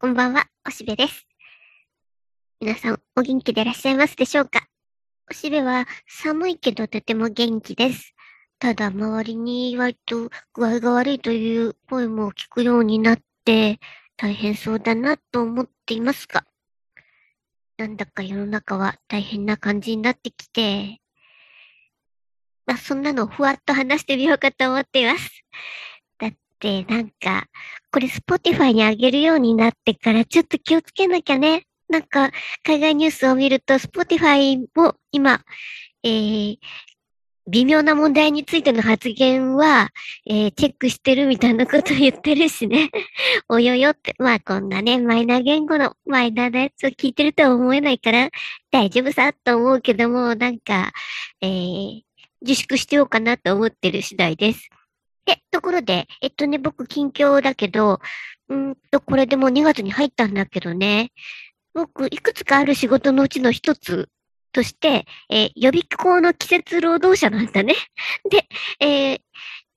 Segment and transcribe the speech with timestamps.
[0.00, 1.26] こんばんは、おしべです。
[2.60, 4.68] 皆さん、お元気でいらっしゃいますでしょうか？
[5.28, 8.14] おしべは寒いけどとても元気です。
[8.60, 13.80] ただ、周りに割と具合が悪いという声も聞くようになって、
[14.16, 16.44] 大変そうだなと思っていますが、
[17.76, 21.00] なんだか世の中は大変な感じになってきて、
[22.66, 25.42] まあ、そんなのふわっと話してみようかと思っています。
[26.60, 27.46] だって、なんか、
[27.92, 31.66] これ Spotify に上げるようになってからちょっと気をつけなきゃね。
[31.88, 32.30] なんか、
[32.64, 35.40] 海外ニュースを見ると Spotify も今、
[36.02, 36.58] えー、
[37.48, 39.88] 微妙な問題についての発言は、
[40.26, 42.90] えー、チェックしてるみたいなこと言ってるしね。
[43.48, 48.28] およよって、まあこんなね、マイナー言語のマイナーなやつを聞いてるとは思えないから、
[48.70, 50.92] 大丈夫さと思うけども、なんか、
[51.40, 52.00] えー、
[52.42, 54.68] 自粛してようかなと思ってる次第です。
[55.26, 58.00] で、ところで、えっとね、僕近況だけど、
[58.48, 61.12] うんと、これでもう2月に入ったんだけどね、
[61.74, 64.08] 僕、いくつかある仕事のうちの一つ
[64.52, 67.74] として、えー予備校の季節労働者なんだね。
[68.30, 68.46] で、
[68.80, 69.20] えー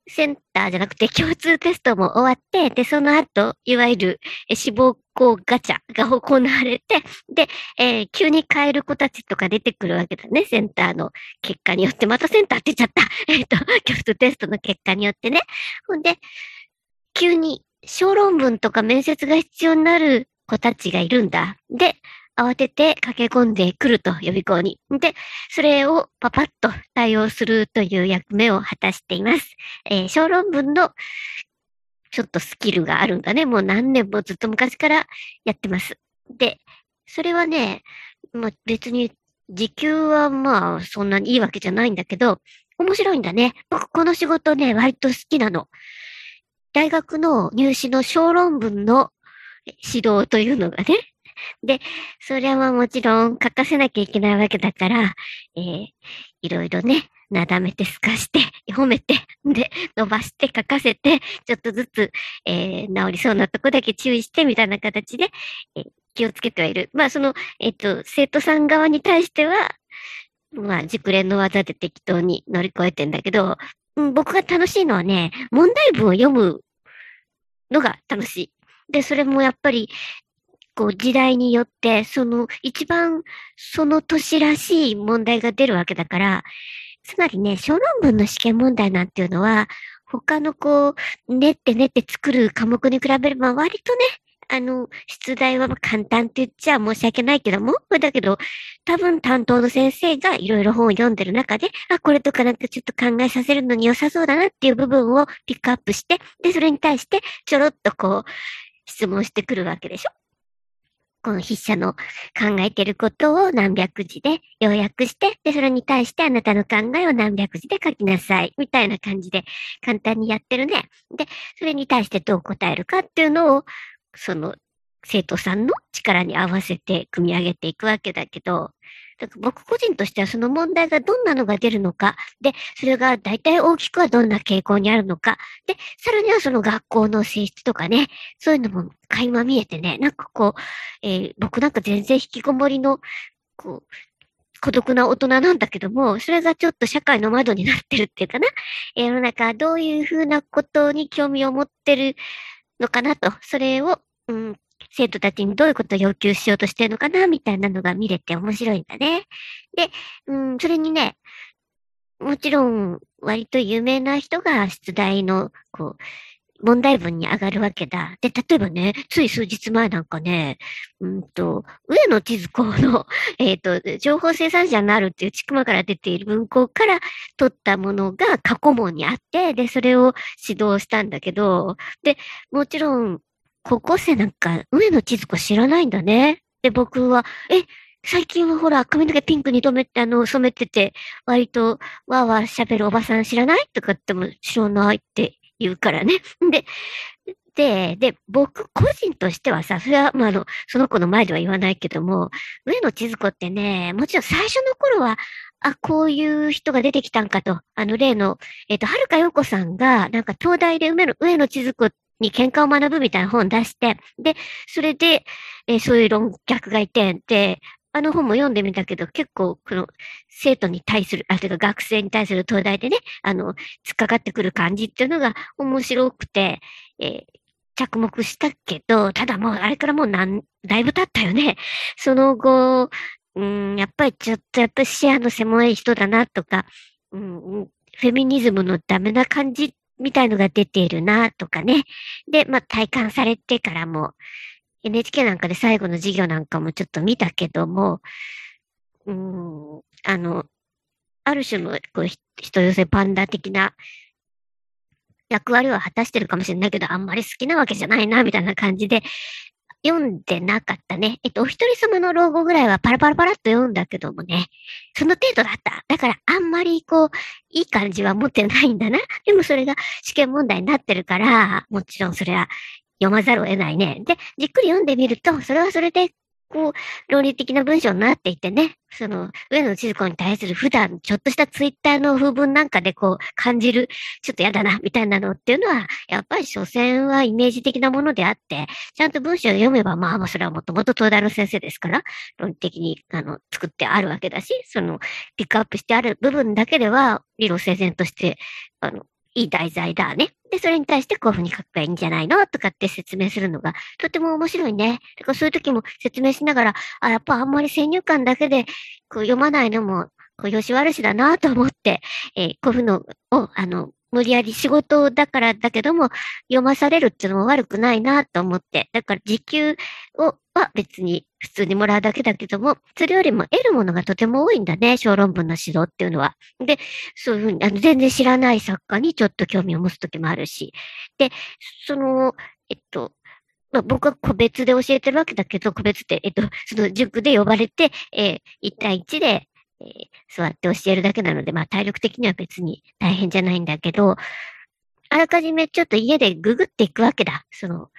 [0.08, 10.44] センターじゃなくて共通テストも終わって、で、その後、いわゆるえー志望校ガチャが行われて、で、えー急に変える子たちとか出てくるわけだね。
[10.44, 11.10] センターの
[11.40, 12.06] 結果によって。
[12.06, 13.08] またセンターって言っちゃった。
[13.32, 15.40] えっ、と、共通テストの結果によってね。
[15.86, 16.16] ほんで、
[17.14, 21.56] 急に小論文とか面接が必要になる子たちがいるんだ。
[21.70, 21.96] で、
[22.36, 24.78] 慌てて駆け込んでくると予備校に。
[24.90, 25.14] で、
[25.50, 29.54] それをパパッと対応するという役目を果たしています。
[29.90, 30.90] えー小論文の
[32.12, 33.46] ちょっとスキルがあるんだね。
[33.46, 35.06] もう何年もずっと昔から
[35.44, 35.98] やってます。
[36.30, 36.60] で、
[37.06, 37.82] それはね、
[38.32, 39.12] まあ、別に
[39.48, 42.40] 時給はまあそんなにいいわけじゃないんだけど、
[42.78, 43.54] 面白いんだね。
[43.70, 45.68] 僕この仕事ね、割と好きなの。
[46.72, 49.10] 大学の入試の小論文の
[49.66, 50.84] 指導というのがね。
[51.62, 51.80] で、
[52.20, 55.14] それはもちろん書かせなきゃいけないわけだから、
[55.56, 55.86] えー
[56.42, 58.40] いろいろね、なだめて透かして、
[58.72, 59.14] 褒めて、
[59.44, 62.12] で、伸ばして書かせて、ちょっとずつ、
[62.44, 65.30] えー治りそうなとこだけ注意してみたいな形で、
[65.76, 66.90] えー気をつけてはいる。
[66.92, 69.70] まあ、その、えっ、と、生徒さん側に対しては、
[70.52, 73.56] まあ、熟練の技で適当に乗り越えてんだけど、
[73.96, 76.60] うん僕が楽しいのはね、問題文を読む
[77.70, 78.52] のが楽しい。
[78.90, 79.88] で、それもやっぱり、
[80.74, 83.22] こう、時代によって、その、一番、
[83.56, 86.42] その年らしい問題が出るわけだから、
[87.04, 89.68] つまりね、小論文の試験問題なんていうのは、
[90.06, 90.94] 他のこ
[91.28, 94.00] う、練って練って作る科目に比べれば割とね、
[94.48, 98.36] あの、出題は簡単って言っちゃ申し訳ないけども、だけど、
[98.84, 108.30] 多分担当の先生がいろいろ本を読んでる中で、あ、これとかなんかちょっと考えさせるのに良さそうだなっていう部分をピックアップして、で、それに対してちょろっとこう、
[108.86, 110.21] 質問してくるわけでしょ。
[111.22, 118.52] この筆者の考えてることを何百字で要約して、で、それに対してあなたの考えを何百字で書きなさい。
[118.58, 119.44] みたいな感じで
[119.84, 120.88] 簡単にやってるね。
[121.16, 121.26] で、
[121.58, 123.64] それに対してどう答えるかっていうのを、
[124.14, 124.54] その
[125.04, 128.70] 生徒さんの力に合わせて組み上げていくわけだけど、
[129.22, 138.08] だから僕個人としてはその問題がどんなのが出るのか、で、それが大体大きくはどんな傾向にあるのか、で、さらにはその学校の性質とかね、
[138.40, 140.60] そういうのも垣間見えてね、なんかこう、
[141.02, 142.98] えー僕なんか全然引きこもりの、
[143.56, 143.94] こう、
[144.60, 148.48] 孤独な大人なんだけども、それがちょっと社会の窓になってるっていうかな。
[148.96, 152.16] 世の中どういうふうなことに興味を持ってる
[152.80, 154.56] のかなと、それを、うん、
[154.94, 159.24] 生徒たちにどういうことを要求しようとしてるのかな、みたいなのが見れて面白いんだね。
[159.76, 159.90] で、
[160.26, 161.16] うん、それにね、
[162.20, 166.02] もちろん、割と有名な人が出題の、こう、
[166.62, 168.16] 問題文に上がるわけだ。
[168.20, 170.58] で、例えばね、つい数日前なんかね、
[171.00, 173.06] うんと、上野千鶴子の、
[173.38, 177.00] えっ、と、情報生産者になるっていうちくまから出ている文庫から
[177.36, 180.14] 取ったものが過去問にあって、で、それを
[180.48, 182.16] 指導したんだけど、で、
[182.52, 183.20] もちろん、
[183.62, 186.42] 高校生なんか上野千鶴子知らないんだね。
[186.62, 187.64] で、僕は、え、
[188.04, 190.92] 最近はほら、髪の毛ピンクに留めて、あの、染めてて、
[191.26, 193.64] 割と、わーわー喋るおばさん知らない？
[193.72, 196.14] とかっても知らないって言うからね。
[196.50, 196.64] で、
[197.54, 202.30] で、で、僕個人としてはさ、それは、まあ、あの、その子の前では言わないけども、
[202.64, 205.18] 上野千鶴子ってね、もちろん最初の頃は、
[205.60, 208.38] あ、こういう人が出てきたんかと、あの例の、
[208.68, 211.90] えっ、と、はるかよこさんが、なんか東大で上野上野千鶴子っ
[212.22, 214.34] に喧嘩を学ぶみたいな本を出して、で、
[214.66, 215.24] それで、
[215.66, 217.60] えーそういう論客がいて、で、
[217.92, 219.86] あの本も読んでみたけど、結構、この、
[220.28, 223.54] 生徒に対する、あ、てか学生に対する東大でね、あの、
[223.86, 226.60] 突っかかってくる感じっていうのが面白くて、
[226.98, 227.42] えー
[227.74, 231.56] 着目したけど、ただもう、あれからもうなん、だいぶ経ったよね。
[231.96, 232.90] その後、
[233.34, 236.66] うん、やっぱりちょっと、やっぱり視野の狭い人だなとか、
[237.12, 241.84] うん、フェミニズムのダメな感じっみたいのが出ているなとかね。
[242.30, 244.12] で、まあ、体感されてからも、
[244.82, 248.00] NHK なんかで最後の授業なんかもちょっと見たけども、
[249.06, 250.44] うん、あの、
[251.24, 252.06] ある種のこう
[252.40, 253.74] 人寄せパンダ的な
[255.28, 259.02] 役割は果たしてるかもしれないけど、あんまり好きなわけじゃないな、みたいな感じで、
[259.86, 261.18] 読んでなかったね。
[261.24, 264.46] えっと、お一人様の老後ぐらいはパラパラパラっと読んだけどもね、
[264.96, 265.84] その程度だった。
[265.88, 267.10] だからあんまりこう、
[267.50, 268.98] いい感じは持ってないんだな。
[269.26, 272.48] でもそれが試験問題になってるから、もちろんそれは
[273.00, 274.02] 読まざるを得ないね。
[274.06, 276.10] で、じっくり読んでみると、それはそれで
[276.52, 276.72] こう、
[277.12, 283.88] 論理的な文章になっていてね、その、上野千鶴子に対する普段、ちょっとしたツイッターの風文なんかでこう、感じる、
[284.22, 292.02] ちょっとやだな、みたいなのっていうのは、やっぱり所詮はイメージ的なものであって、ちゃんと文章を読めば、まあ、まあ、それはもともと東大の先生ですから、
[292.38, 294.98] 論理的に、あの、作ってあるわけだし、その、
[295.36, 298.38] ピックアップしてある部分だけでは、理論整然として、
[298.80, 300.28] あの、いい題材だね。
[300.50, 304.98] で、それに対してこういうふうに書けばいいんじゃないのとかって説明するのがとても面白いね。
[305.18, 308.64] だからそういう時も説明しながら、あ、やっぱあんまり先入観だけで
[309.08, 312.00] こう読まないのも、こう、よし悪しだなと思って、
[312.36, 316.10] えー、こういうのを、あの、無理やり仕事だからだけども、
[316.48, 319.76] 読まされるっていうのも悪くないなと思って、だから時給
[320.18, 326.36] をは別に普通にもらうだけだけども、それよりも得るものがとても多いんだね、小論文の指導っていうのは。
[326.64, 326.78] で、
[327.14, 330.72] そういうふうに、あの、全然知らない作家にちょっと興味を持つときもあるし。
[331.18, 331.30] で、
[331.86, 332.34] その、
[332.68, 333.12] えっと、
[333.72, 339.48] まあ、僕は個別で教えてるわけだけど、個別って、えっと、その塾で呼ばれて、えー、1対1で、
[339.84, 344.16] えー、座って教えるだけなので、まあ、体力的には別に大変じゃないんだけど、
[345.08, 347.44] あらかじめちょっと家でググっていくわけだ。
[347.50, 347.90] その、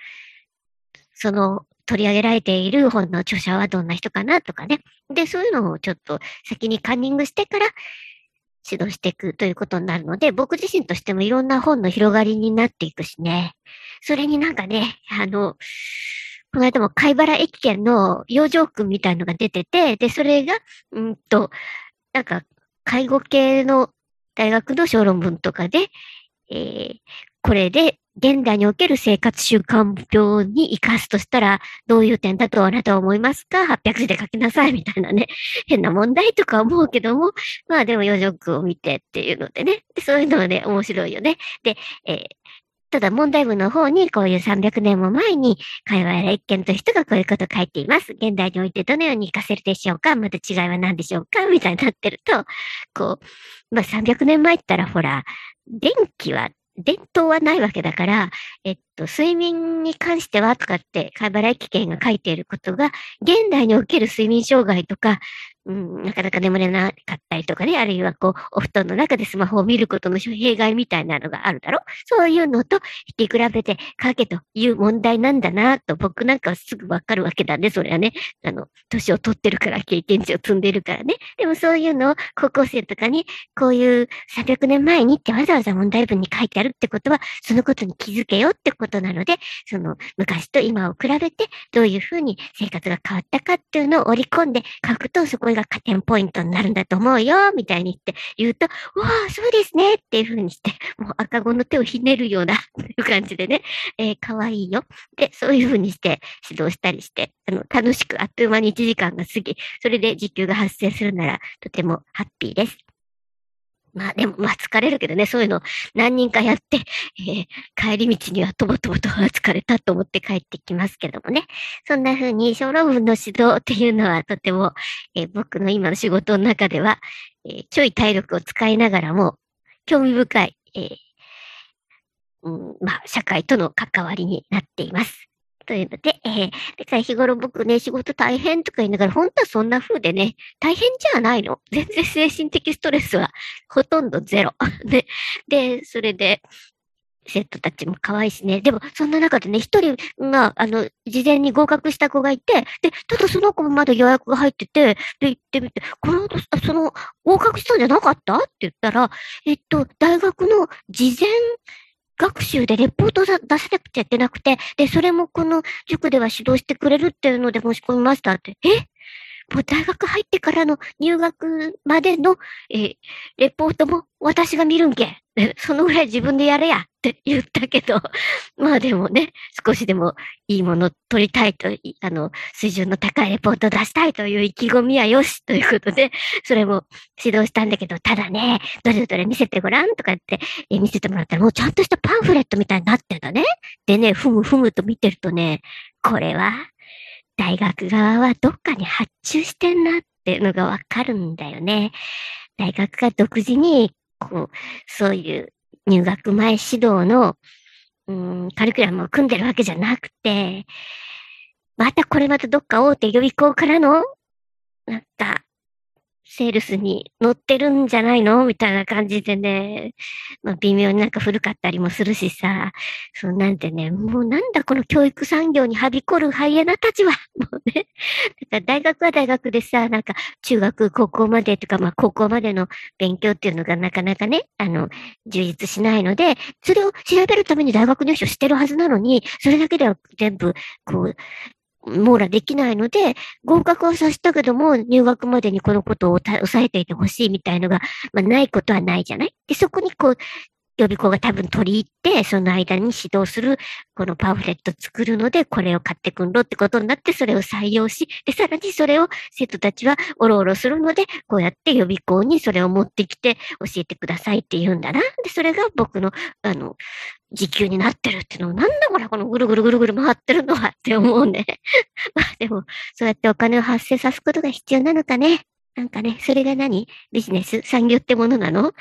[1.13, 4.79] その取り上げられている本の著者はどんな人かなとかね。
[5.13, 7.67] で、そういうのをちょっと先にカンニングしてから
[8.69, 13.53] 指導していくということになるので、僕自身としてもいろんな本の広がりになっていくしね。
[14.01, 15.55] それになんかね、あの、
[16.53, 20.53] この間も貝原駅圏の養生区みたいのが出てて、で、それが、
[20.91, 21.49] うんと、
[22.13, 22.43] なんか、
[22.83, 23.89] 介護系の
[24.35, 25.87] 大学の小論文とかで、
[26.51, 26.95] えー、
[27.41, 35.25] これで現代における生活習慣病に活かすとしたら、どういう点だとあなたは思いますか ?800 字で書きなさいみたいなね。
[35.65, 37.31] 変な問題とか思うけども、
[37.67, 39.83] まあでも余剰を見てっていうのでね。
[39.99, 41.37] そういうのはね、面白いよね。
[41.63, 42.19] で、えー
[42.93, 48.11] ただ問題文の方にこういう300年も前に会話や一見という人がこういうことを書いています。
[48.11, 52.45] 現代においてどのように活かせるでしょうかまた違いは何でしょうかみたいになってると、
[52.93, 55.23] こう、まあ300年前ったらほら、
[55.65, 58.31] 電気は伝統はないわけだから、
[58.63, 62.91] えっと、睡眠に関してはとかって、貝原駅券が書いていることが、
[63.21, 65.19] 現代における睡眠障害とか、
[65.65, 71.79] うん、なかなか眠れなかったりとかね、あるいはこう、お布団の中でスマホを見ることの弊害みたいなのがあるだろ？
[72.05, 72.79] そういうのと
[73.17, 78.11] 引き比べて書けという問題なんだなと、僕なんかはすぐわかるわけだね、それはね。
[78.43, 81.15] あの、年を取ってるから、経験値を積んでるからね。
[81.37, 83.25] でもそういうのを高校生とかに、
[83.55, 98.65] こういう300年前にってわざわざ問題文に書いてあるってことは、そのことに気づけよってことなので、その昔と今を比べて、どういうふうに生活が変わったかっていうのを織り込んで書くと、そこにが加点ポイントになるんだと思うよ、みたいに言って言うと、
[98.99, 102.57] わあ、そうですね、っていう風にして、もう赤子の手をひねるような、い
[102.97, 103.61] う感じでね、
[103.97, 104.83] えー、かわいいよ。
[105.15, 106.19] で、そういう風にして
[106.49, 112.92] 指導したりして、あの、楽しくあっという間に1時間が過ぎ、それで時給が発生するなら、とてもハッピーです。
[113.93, 115.61] まあでも、まあ疲れるけどね、そういうの
[115.93, 116.77] 何人かやって、
[117.19, 117.45] えー、
[117.75, 121.45] 帰り道にはとぼとぼと疲れたと思って帰ってきますけどもね。
[121.87, 124.73] そんな風に小論文の指導っていうのはとても、
[125.15, 126.99] えー、僕の今の仕事の中では、
[127.45, 129.37] えー、ちょい体力を使いながらも
[129.85, 130.89] 興味深い、え
[132.43, 135.32] うん、まあ社会との関わりになっています。
[135.65, 141.59] というので、えー、だから日頃僕ね、仕事大変とか言いながら、本当はそんな風でね、大変じゃないの。
[141.71, 143.31] 全然精神的ストレスは
[143.69, 144.53] ほとんどゼロ。
[144.85, 145.07] で、
[145.47, 146.41] で、それで、
[147.25, 148.59] 生徒たちも可愛いしね。
[148.61, 156.27] でも、そんな中でね、一人が、あの、事前に合格した子がいて、で、ただその子もまだ予約が入ってて、で、行ってみて、この、
[156.65, 156.93] その、
[157.23, 158.37] 合格したんじゃなかった？
[158.37, 159.09] って言ったら、
[159.45, 161.29] えっと、大学の事前
[162.23, 168.57] 学習でレポート出さなくちゃいけなくて、で、それもこの塾では指導してくれるっていうので申し込みましたって。
[168.63, 168.92] え？
[169.53, 172.37] もう大学入ってからの入学までの、
[172.69, 172.95] えー、
[173.37, 175.23] レポートも私が見るんけ。
[175.57, 177.99] そのぐらい自分でやれやって言ったけど、
[178.55, 179.33] まあでもね、
[179.65, 180.13] 少しでも
[180.47, 181.69] いいもの取りたいと、
[182.01, 186.11] あの、水準の高いレポート出したいという意気込みはよしということで、
[186.45, 186.85] それも
[187.23, 193.43] 指導したんだけど、ただね、どれどれ見せてごらんとかって、え見せてもらったらもうちゃんとしたパンフレットみたいになってんだね。
[193.87, 195.61] でね、ふむふむと見てるとね、
[196.03, 196.53] これは
[197.37, 201.91] 大学側はどっかに発注してんなっていうのがわかるんだよね。
[202.57, 204.49] 大学が独自に、こう、
[204.87, 205.53] そういう
[205.87, 207.35] 入学前指導の、
[208.07, 210.65] うん、カリキュラムを組んでるわけじゃなくて、
[211.77, 214.03] またこれまたどっか大手予備校からの、
[214.85, 215.41] なんか、
[216.25, 218.45] セールスに乗ってるんじゃないの？
[218.45, 219.93] みたいな感じでね、
[220.43, 222.71] まあ、微妙になんか古かったりもするしさ、
[223.13, 227.85] そうなんてね、もうなんだこの教育産業にはびこるハイエナたちは、 もうね、だか
[228.51, 234.89] ら大学は大学でさ、なんか中学、高校までとか、まあ高校までの勉強っていうのがなかなかね、あの、
[235.27, 240.53] 充実しないので、それを調べるために大学入試をしてるはずなのに、それだけでは全部、
[240.85, 241.15] こう、
[241.85, 247.81] 網羅できないので、合格はさせたけども、入学までにこのことを抑えていてほしいみたいのが、
[248.13, 249.35] まあ、ないことはないじゃない？
[249.47, 250.17] で、そこにこう、
[250.77, 253.57] 予備校が多分取り入って、その間に指導する、
[253.95, 264.99] このパンフレット作るので、これを買ってくんろってことになって、それを採用し、で、 さらにそれを生徒たちはおろおろするので、こうやって予備校にそれを持ってきて教えてくださいって言うんだな。
[265.01, 266.11] で、それが僕の、
[266.41, 266.75] あの、
[267.31, 271.45] 時給になってるっていうのを、なんだこれ、このぐるぐるぐるぐる回ってるのはって思うね。
[272.15, 272.63] まあでも、
[272.95, 275.41] そうやってお金を発生さすことが必要なのかね。
[275.75, 276.87] なんかね、それが何？
[277.11, 277.61] ビジネス？
[277.63, 278.73] 産業ってものなの？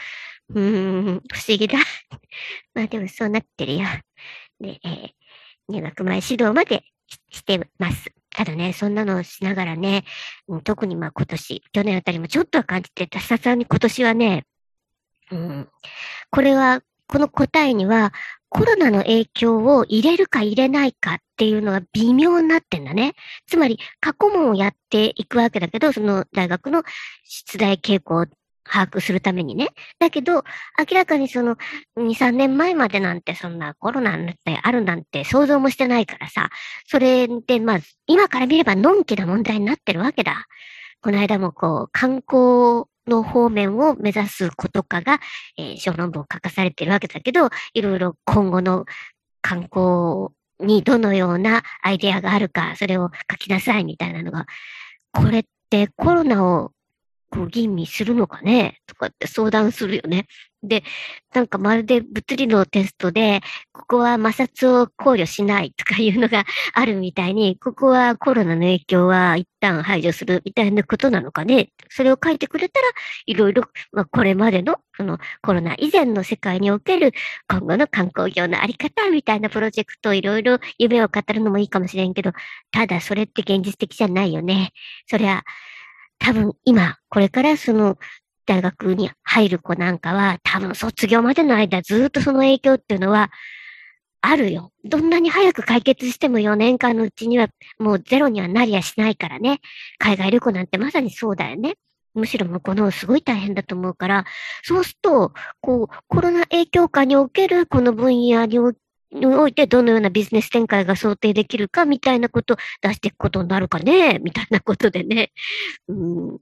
[0.55, 1.79] うん、不思議だ。
[2.75, 3.87] まあでもそうなってるよ。
[4.61, 5.11] で、えー、
[5.69, 6.85] 入学前指導まで
[7.31, 8.13] してます。
[8.31, 10.05] ただね、そんなのをしながらね、
[10.65, 14.47] 特にまあ今年、去年あたりもちょっとは感じてた、さすがに今年はね、
[15.31, 15.69] うん、
[16.31, 18.13] これは、この答えには、
[18.49, 23.15] コロナの影響を入れるか入れないかっていうのが微妙になってんだね。
[23.47, 26.83] つまり、過去問をやっていくわけだけど、その大学の
[27.25, 28.27] 出題傾向
[28.65, 29.69] 把握するためにね。
[29.99, 30.45] だけど、
[30.79, 31.57] 明らかにその
[31.97, 36.51] 2、3年前までなんてそんなコロナってあるなんて想像もしてないからさ、
[36.87, 40.47] それでまあ、今から見ればのんきな問題になってるわけだ。
[41.01, 45.21] この間もこう、観光の方面を目指すことかが、
[45.57, 48.85] えー、小論文を書かされてるわけだけど、いろいろ今後の
[49.41, 50.29] 観光
[50.61, 54.47] にどのようなアイデアがあるか、それを書きなさいみたいなのが、
[55.13, 56.73] これってコロナを
[57.33, 58.81] こう吟味するのかね？
[58.87, 60.27] とかって相談するよね。
[60.63, 60.85] で、
[61.35, 63.41] なんかまるで物理のテストで、
[63.73, 71.71] ここは摩擦を考慮しないとかいうのがあるみたいに、ここはコロナの影響は一旦排除するみたいなことなのかね？
[71.89, 72.87] それを書いてくれたら、
[73.25, 77.13] いろいろ、まあ、これまでの、そのコロナ以前の世界における
[77.49, 82.33] 今後の観光業のあり方みたいなプロジェクトをいろいろ夢を語るのもいいかもしれんけど、
[82.71, 84.71] ただそれって現実的じゃないよね。
[85.09, 85.43] そりゃ、
[86.23, 87.99] 多分今、これからその
[88.47, 93.31] 大学に入る子なんかは、多分卒業までの間ずっとその影響っていうのは
[94.21, 94.71] あるよ。
[94.85, 97.49] どんなに早く解決しても4年間のうちには
[97.81, 99.61] もうゼロにはなりやしないからね。
[99.99, 101.75] 海外旅行なんてまさにそうだよね。
[102.15, 104.25] むしろ向こうのすごい大変だと思うから、
[104.63, 108.75] そうすると、こう、コロナ影響下におけるこの分野にお
[109.13, 115.33] においてどのようなビジネス展開が想定できるかみたいなことを出していくことになるかねみたいなことでね。
[115.89, 116.39] うん。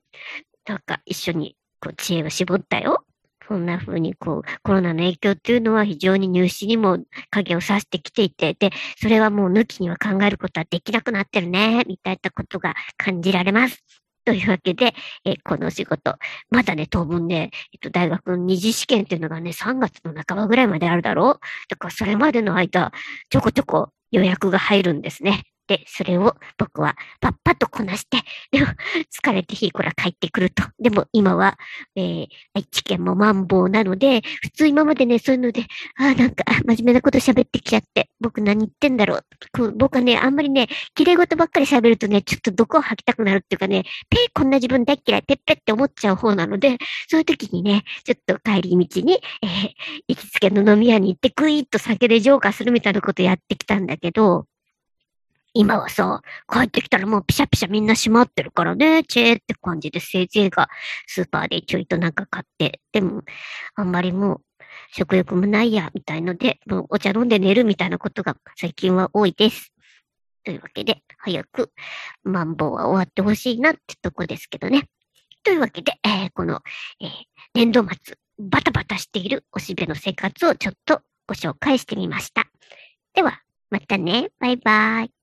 [0.66, 3.04] なんか一緒にこう知恵を絞ったよ。
[3.50, 6.98] そんな風にこう、コロナの影響っていうのは非常に入試にも
[7.30, 13.82] 影をさしてきていて、で、それはもう抜きには考えることはできなくなってるね、みたいなことが感じられます。
[14.24, 16.16] というわけで、えー、この仕事、
[16.50, 22.92] まだね、当分ね、えっと、大学の二次試験っていうのがね、3月の半ばぐらいまであるだろうだからそれまでの間、
[23.30, 25.44] ちょこちょこ予約が入るんですね。
[25.70, 28.18] で、それを僕はパッパとこなして、
[28.50, 28.66] でも
[29.22, 30.64] 疲れてひいこら帰ってくると。
[30.80, 31.56] でも今は、
[31.94, 39.24] えー、愛知県もマンボウなので、普通今までね、そういうので、ああ、なんか真面目なこと喋ってきちゃって、僕何言ってんだろう。
[39.76, 49.70] 僕はね、あんまりね、綺麗事ばっかり喋るとね、ちょっと毒を吐きたくなるっていうかね、ペイこんな自分大嫌い、ペッペって思っちゃう方なので、そういう時にね、ちょっと帰り道に、えー、
[50.08, 54.46] 行きつけの飲み屋に行ってグイーッと酒で浄化するみたいなことやってきたんだけど、
[55.52, 60.68] 今はさ、帰ってきたらもうピシャピシャみんな閉まってるからね、チェーって感じで、せいぜいが
[61.06, 63.22] スーパーでちょいとなんか買って、でも、
[63.74, 64.40] あんまりもう、
[64.92, 69.72] 食欲もないや、みたいので、もうお茶飲んで寝るみたいなことが最近は多いです。
[70.44, 71.72] というわけで、早く、
[72.22, 74.88] マンボウは終わってほしいなってとこですけどね。
[75.42, 76.60] というわけで、えー、この、
[77.00, 77.08] えー、
[77.54, 82.46] 年度末、バタバタしているおしべの生活をちょっとご紹介してみました。
[83.14, 83.40] では、
[83.70, 84.30] またね。
[84.38, 85.19] バイバイ。